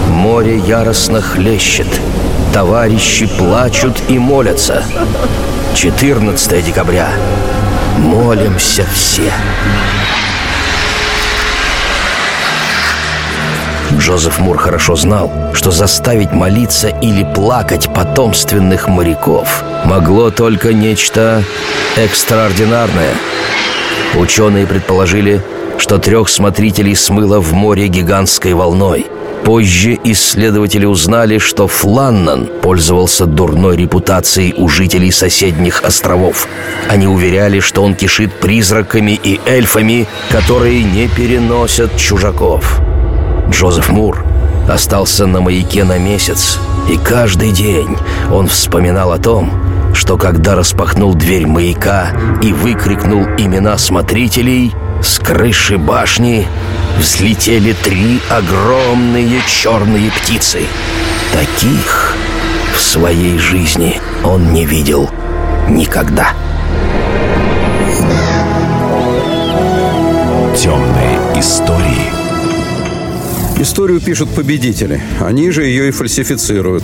[0.07, 1.89] Море яростно хлещет.
[2.53, 4.81] Товарищи плачут и молятся.
[5.73, 7.09] 14 декабря.
[7.97, 9.31] Молимся все.
[13.97, 21.43] Джозеф Мур хорошо знал, что заставить молиться или плакать потомственных моряков могло только нечто
[21.95, 23.13] экстраординарное.
[24.15, 25.41] Ученые предположили,
[25.77, 29.07] что трех смотрителей смыло в море гигантской волной.
[29.45, 36.47] Позже исследователи узнали, что Фланнан пользовался дурной репутацией у жителей соседних островов.
[36.89, 42.81] Они уверяли, что он кишит призраками и эльфами, которые не переносят чужаков.
[43.47, 44.25] Джозеф Мур
[44.67, 46.57] остался на маяке на месяц,
[46.89, 47.97] и каждый день
[48.33, 49.51] он вспоминал о том,
[49.93, 52.07] что когда распахнул дверь маяка
[52.41, 54.73] и выкрикнул имена смотрителей,
[55.05, 56.47] с крыши башни
[56.97, 60.63] взлетели три огромные черные птицы.
[61.31, 62.15] Таких
[62.75, 65.09] в своей жизни он не видел
[65.69, 66.33] никогда.
[70.57, 72.09] Темные истории.
[73.59, 75.01] Историю пишут победители.
[75.21, 76.83] Они же ее и фальсифицируют.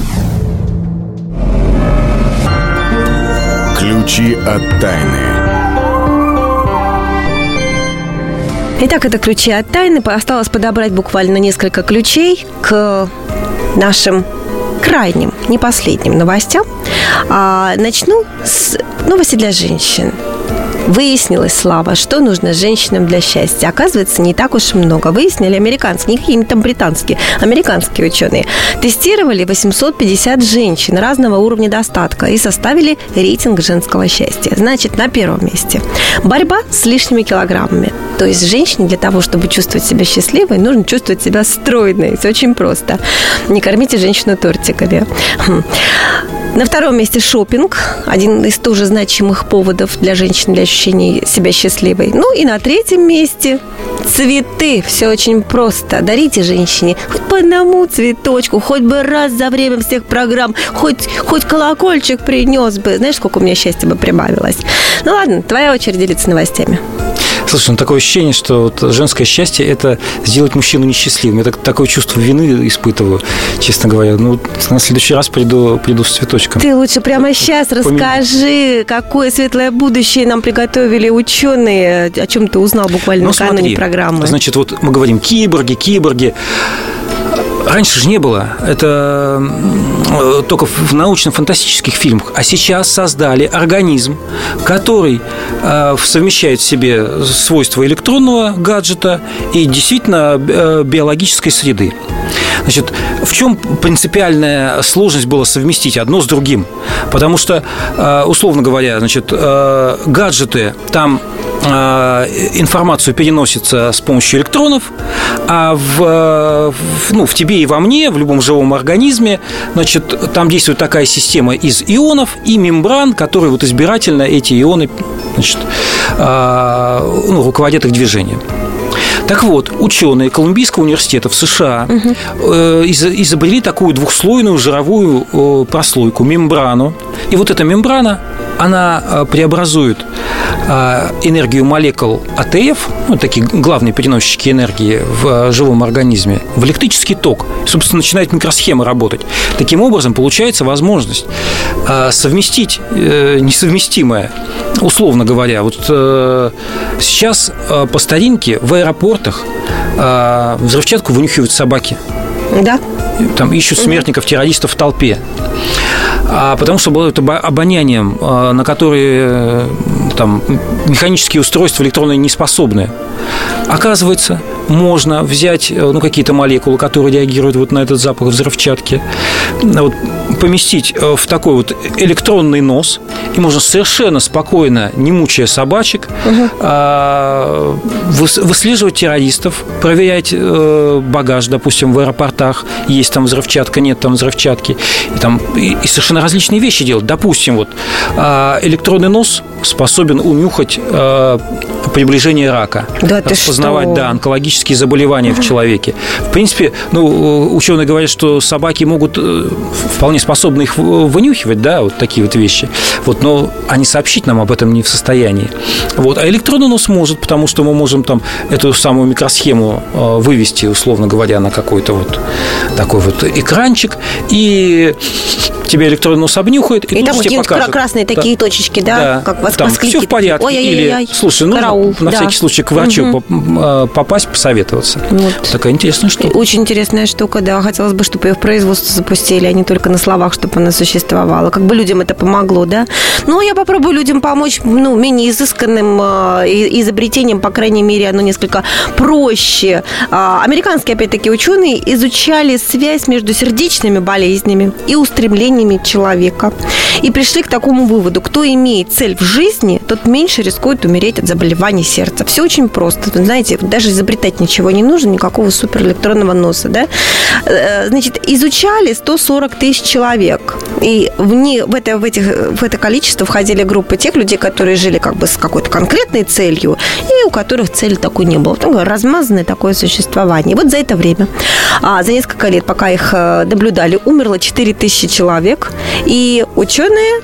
[3.81, 5.17] Ключи от тайны.
[8.81, 10.03] Итак, это ключи от тайны.
[10.05, 13.09] Осталось подобрать буквально несколько ключей к
[13.75, 14.23] нашим
[14.83, 16.63] крайним, не последним новостям.
[17.27, 20.13] А, начну с новости для женщин.
[20.91, 23.69] Выяснилось, Слава, что нужно женщинам для счастья.
[23.69, 25.07] Оказывается, не так уж и много.
[25.13, 28.45] Выяснили американские, не там британские, американские ученые.
[28.81, 34.53] Тестировали 850 женщин разного уровня достатка и составили рейтинг женского счастья.
[34.53, 35.81] Значит, на первом месте
[36.25, 37.93] борьба с лишними килограммами.
[38.19, 42.15] То есть женщине для того, чтобы чувствовать себя счастливой, нужно чувствовать себя стройной.
[42.15, 42.99] Это очень просто.
[43.47, 45.07] Не кормите женщину тортиками.
[46.53, 52.11] На втором месте шопинг, один из тоже значимых поводов для женщин для ощущения себя счастливой.
[52.13, 53.59] Ну и на третьем месте
[54.05, 54.83] цветы.
[54.85, 56.01] Все очень просто.
[56.01, 61.45] Дарите женщине хоть по одному цветочку, хоть бы раз за время всех программ, хоть, хоть
[61.45, 62.97] колокольчик принес бы.
[62.97, 64.57] Знаешь, сколько у меня счастья бы прибавилось?
[65.05, 66.79] Ну ладно, твоя очередь делиться новостями.
[67.51, 71.39] Слушай, ну такое ощущение, что вот женское счастье– это сделать мужчину несчастливым.
[71.39, 73.19] Я так, такое чувство вины испытываю,
[73.59, 74.15] честно говоря.
[74.15, 76.61] Ну, на следующий раз приду, приду с цветочком.
[76.61, 82.87] Ты лучше прямо сейчас расскажи, какое светлое будущее нам приготовили ученые, о чем ты узнал
[82.87, 84.27] буквально ну, накануне смотри, программы.
[84.27, 86.33] Значит, вот мы говорим киборги, киборги.
[87.65, 88.49] Раньше же не было.
[88.65, 89.41] Это
[90.47, 92.33] только в научно-фантастических фильмах.
[92.35, 94.17] А сейчас создали организм,
[94.65, 95.21] который
[95.61, 99.21] э, совмещает в себе свойства электронного гаджета
[99.53, 101.93] и действительно э, биологической среды.
[102.63, 102.93] Значит,
[103.23, 106.65] в чем принципиальная сложность была совместить одно с другим?
[107.11, 107.63] Потому что,
[107.97, 114.91] э, условно говоря, значит, э, гаджеты там э, информацию переносится с помощью электронов,
[115.47, 116.73] а в,
[117.11, 119.39] ну, в тебе и во мне, в любом живом организме,
[119.73, 124.89] значит, там действует такая система из ионов и мембран, которые вот избирательно эти ионы
[125.35, 125.59] значит,
[126.17, 128.41] ну, руководят их движением.
[129.27, 132.09] Так вот, ученые Колумбийского университета в США угу.
[132.83, 136.93] изобрели такую двухслойную жировую э, прослойку, мембрану.
[137.29, 138.19] И вот эта мембрана,
[138.61, 140.05] она э, преобразует
[141.23, 147.47] энергию молекул АТФ, ну, такие главные переносчики энергии в живом организме, в электрический ток.
[147.65, 149.21] Собственно, начинает микросхема работать.
[149.57, 151.25] Таким образом, получается возможность
[152.11, 154.31] совместить несовместимое,
[154.81, 155.63] условно говоря.
[155.63, 155.77] Вот
[156.99, 157.51] сейчас
[157.91, 159.43] по старинке в аэропортах
[160.59, 161.97] взрывчатку вынюхивают собаки.
[162.61, 162.79] Да.
[163.35, 165.17] Там ищут смертников, террористов в толпе
[166.29, 169.69] а потому что это обонянием, а, на которые э,
[170.15, 170.41] там,
[170.87, 172.89] механические устройства электронные не способны.
[173.67, 179.01] Оказывается, можно взять э, ну, какие-то молекулы, которые реагируют вот на этот запах взрывчатки,
[179.61, 179.93] вот,
[180.41, 182.99] поместить э, в такой вот электронный нос,
[183.35, 186.09] и можно совершенно спокойно, не мучая собачек,
[186.59, 194.75] выс- выслеживать террористов, проверять э, багаж, допустим, в аэропортах, есть там взрывчатка, нет там взрывчатки,
[195.15, 197.05] и, там, и, и совершенно различные вещи делать.
[197.05, 197.69] Допустим, вот
[198.17, 201.39] а, электронный нос способен унюхать а,
[201.93, 203.95] приближение рака, Да распознавать что?
[203.95, 205.93] да, онкологические заболевания в человеке.
[206.19, 209.49] В принципе, ну, ученые говорят, что собаки могут э,
[209.95, 212.69] вполне способны их вынюхивать, да, вот такие вот вещи.
[213.05, 215.49] Вот, но они сообщить нам об этом не в состоянии.
[215.97, 216.17] Вот.
[216.17, 221.07] А электронный нос может, потому что мы можем там эту самую микросхему э, вывести, условно
[221.07, 222.17] говоря, на какой-то вот
[222.77, 223.97] такой вот экранчик,
[224.29, 224.95] и
[225.71, 229.55] тебя электронный нос обнюхает, и, И там тебе кра- красные такие точечки, да, как вос-
[229.57, 230.45] там восклики все в порядке.
[230.45, 230.71] такие.
[231.01, 232.17] Или, слушай, Караул, на да.
[232.17, 234.99] всякий случай к врачу э, попасть, посоветоваться.
[235.09, 235.49] Вот.
[235.51, 236.37] Такая интересная штука.
[236.37, 237.61] Очень интересная штука, да.
[237.61, 241.49] Хотелось бы, чтобы ее в производство запустили, а не только на словах, чтобы она существовала.
[241.49, 242.85] Как бы людям это помогло, да.
[243.27, 246.01] Ну, я попробую людям помочь, ну, менее изысканным
[246.45, 248.63] и- изобретением, по крайней мере, оно несколько
[248.97, 249.83] проще.
[250.09, 254.95] А, Американские, опять-таки, ученые изучали связь между сердечными болезнями и
[255.61, 256.51] устремлениями человека.
[257.01, 258.21] И пришли к такому выводу.
[258.21, 262.25] Кто имеет цель в жизни, тот меньше рискует умереть от заболеваний сердца.
[262.25, 263.09] Все очень просто.
[263.13, 266.69] Вы знаете, даже изобретать ничего не нужно, никакого суперэлектронного носа.
[266.69, 266.87] Да?
[267.45, 270.57] Э, Значит, изучали 140 тысяч человек.
[270.81, 274.75] И в, не, в, это, в, этих, в это количество входили группы тех людей, которые
[274.75, 278.55] жили как бы с какой-то конкретной целью, и у которых цели такой не было.
[278.55, 280.55] Такое размазанное такое существование.
[280.55, 281.27] Вот за это время,
[281.81, 285.50] а, за несколько лет, пока их э, наблюдали, умерло 4 тысячи человек.
[286.05, 287.21] И ученые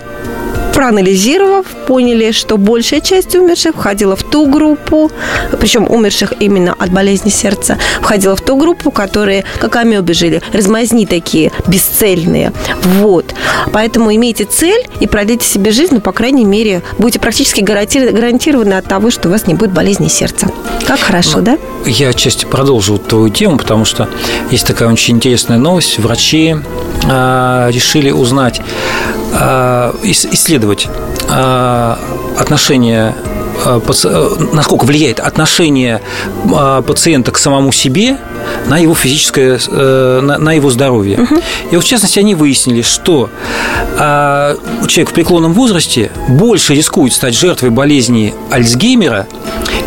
[0.78, 5.12] проанализировав, поняли, что большая часть умерших входила в ту группу,
[5.60, 11.06] причем умерших именно от болезни сердца, входила в ту группу, которые, как амебы жили, размазни
[11.06, 12.54] такие, бесцельные.
[12.84, 13.34] Вот.
[13.74, 18.74] Поэтому имейте цель и продлите себе жизнь, ну, по крайней мере, будете практически гарантир- гарантированы
[18.74, 20.48] от того, что у вас не будет болезни сердца.
[20.86, 21.58] Как хорошо, да?
[21.88, 24.08] Я отчасти продолжу твою тему, потому что
[24.52, 25.98] есть такая очень интересная новость.
[25.98, 26.56] Врачи
[27.10, 28.62] а, решили узнать,
[30.04, 30.88] исследовать
[31.30, 32.00] а,
[32.38, 33.14] отношение
[33.66, 36.02] а, э, насколько влияет отношение
[36.54, 38.18] а, пациента к самому себе
[38.68, 41.28] на его физическое, э, на, его здоровье.
[41.72, 43.30] И вот в частности они выяснили, что
[43.98, 44.56] а,
[44.88, 49.28] человек в преклонном возрасте больше рискует стать жертвой болезни Альцгеймера,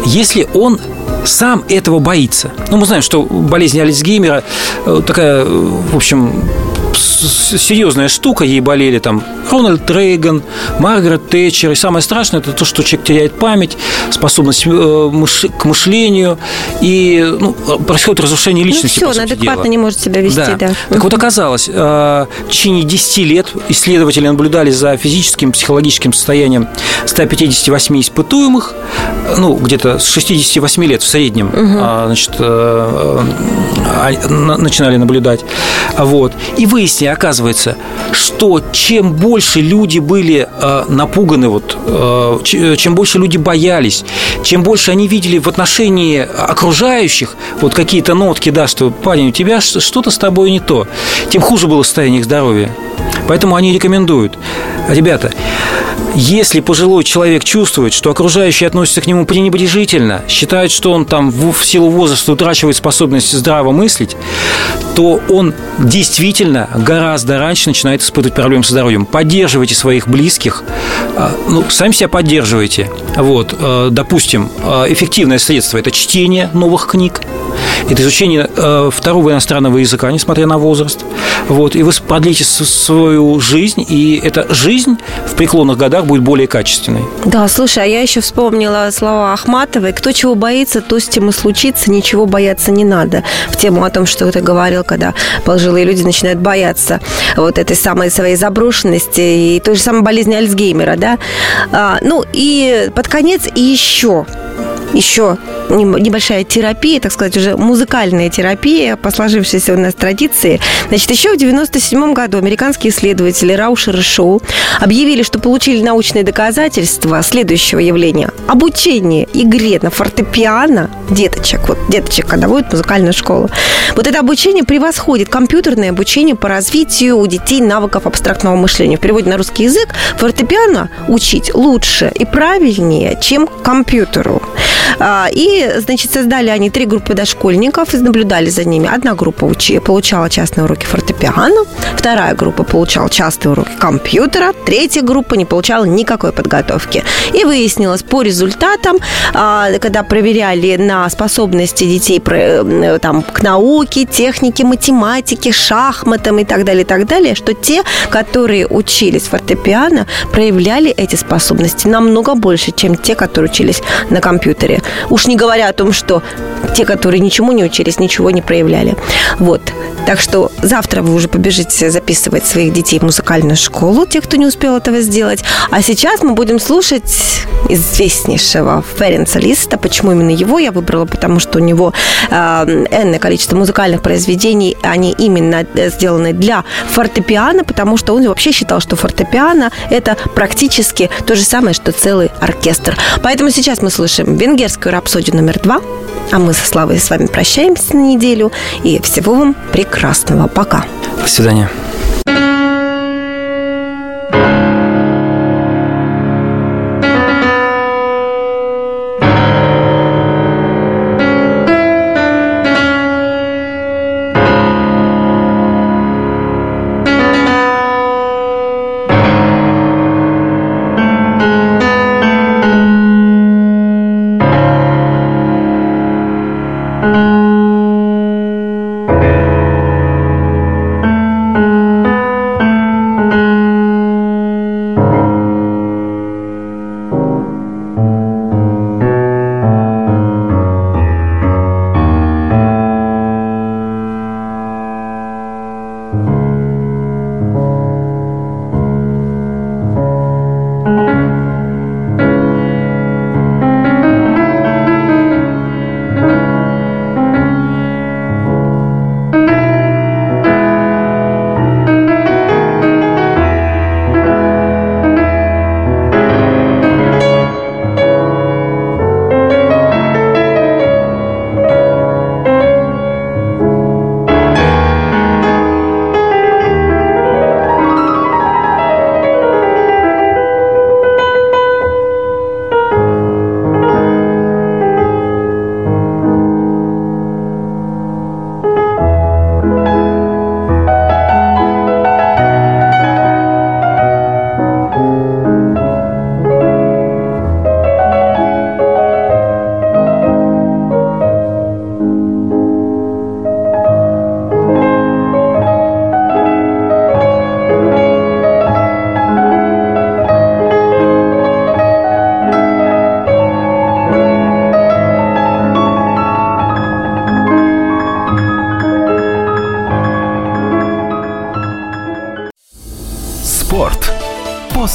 [0.05, 0.81] если он
[1.25, 2.51] сам этого боится.
[2.71, 4.43] Ну, мы знаем, что болезнь Альцгеймера
[4.87, 6.33] э, такая, в общем,
[7.29, 10.43] серьезная штука, ей болели там Рональд Рейган,
[10.79, 11.71] Маргарет Тэтчер.
[11.73, 13.77] И самое страшное, это то, что человек теряет память,
[14.11, 15.11] способность э,
[15.59, 16.39] к мышлению,
[16.81, 18.97] и ну, происходит разрушение Ну, личности.
[18.99, 19.71] все, по он адекватно дела.
[19.71, 20.71] не может себя вести, да.
[20.89, 26.69] Так вот оказалось, э, в течение 10 лет исследователи наблюдали за физическим, психологическим состоянием
[27.07, 28.75] 158 испытуемых,
[29.37, 33.21] ну, где-то с 68 лет в среднем, а, значит, э,
[34.29, 35.41] на- начинали наблюдать.
[35.99, 36.33] Вот.
[36.57, 37.77] И выяснили, оказывается,
[38.13, 44.05] что чем больше люди были э, напуганы, вот, э, ч- чем больше люди боялись,
[44.43, 49.61] чем больше они видели в отношении окружающих вот какие-то нотки, да, что парень, у тебя
[49.61, 50.87] что-то с тобой не то,
[51.31, 52.71] тем хуже было состояние их здоровья.
[53.29, 54.39] Поэтому они рекомендуют.
[54.89, 55.33] Ребята,
[56.15, 61.65] если пожилой человек чувствует, что окружающие относятся к нему пренебрежительно, считают, что он там в
[61.65, 64.17] силу возраста утрачивает способность здраво мыслить,
[64.95, 69.07] то он действительно гораздо раньше начинает испытывать проблемы со здоровьем.
[69.07, 70.65] Поддерживайте своих близких,
[71.17, 72.91] а, ну, сами себя поддерживайте.
[73.17, 77.21] Вот, э, допустим, э, эффективное средство– это чтение новых книг,
[77.89, 81.05] это изучение э, второго иностранного языка, несмотря на возраст.
[81.49, 87.03] Вот, и вы продлите свою жизнь, и эта жизнь в преклонных годах будет более качественной.
[87.25, 89.93] Да, слушай, а я еще вспомнила слова Ахматовой.
[89.93, 93.25] Кто чего боится, то с тем и случится, ничего бояться не надо.
[93.49, 97.01] В тему о том, что ты говорил, когда пожилые люди начинают бояться
[97.37, 101.19] вот этой самой своей заброшенности и той же самой болезни Альцгеймера, да.
[101.73, 104.27] А, ну и под конец и еще
[104.93, 105.37] еще
[105.69, 110.61] небольшая терапия, так сказать, уже музыкальная терапия по сложившейся у нас традиции.
[110.89, 114.43] Значит, еще в 97 году американские исследователи Раушер и Шоу
[114.81, 118.31] объявили, что получили научные доказательства следующего явления.
[118.49, 123.49] Обучение игре на фортепиано деточек, вот деточек, когда будет музыкальную школу.
[123.95, 128.97] Вот это обучение превосходит компьютерное обучение по развитию у детей навыков абстрактного мышления.
[128.97, 134.43] В переводе на русский язык фортепиано учить лучше и правильнее, чем компьютеру.
[135.01, 138.89] А, и, значит, создали они три группы дошкольников и наблюдали за ними.
[138.93, 141.65] Одна группа учи, получала частные уроки фортепиано,
[141.97, 147.03] вторая группа получала частные уроки компьютера, третья группа не получала никакой подготовки.
[147.33, 148.99] И выяснилось по результатам,
[149.33, 156.65] а, когда проверяли на способности детей э, там, к науке, технике, математике, шахматам и так
[156.65, 162.97] далее, и так далее, что те, которые учились фортепиано, проявляли эти способности намного больше, чем
[162.97, 164.83] те, которые учились на компьютере.
[165.09, 166.23] Уж не говоря о том, что
[166.75, 168.97] те, которые ничему не учились, ничего не проявляли.
[169.39, 169.63] Вот.
[170.07, 174.47] Так что завтра вы уже побежите записывать своих детей в музыкальную школу, те, кто не
[174.47, 175.45] успел этого сделать.
[175.71, 179.77] А сейчас мы будем слушать известнейшего Ференца Листа.
[179.77, 181.05] Почему именно его я выбрала?
[181.05, 181.93] Потому что у него
[182.31, 188.53] э, энное количество музыкальных произведений, они именно э, сделаны для фортепиано, потому что он вообще
[188.53, 192.97] считал, что фортепиано– это практически то же самое, что целый оркестр.
[193.23, 194.37] Поэтому сейчас мы слушаем
[194.81, 195.81] венгерскую рапсодию номер два,
[196.33, 198.51] а мы со Славой с вами прощаемся на неделю.
[198.83, 200.49] И всего вам прекрасного.
[200.49, 200.85] Пока.
[201.23, 201.69] До свидания.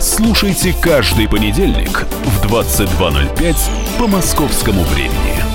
[0.00, 3.56] слушайте каждый понедельник в 22.05
[3.98, 5.45] по московскому времени.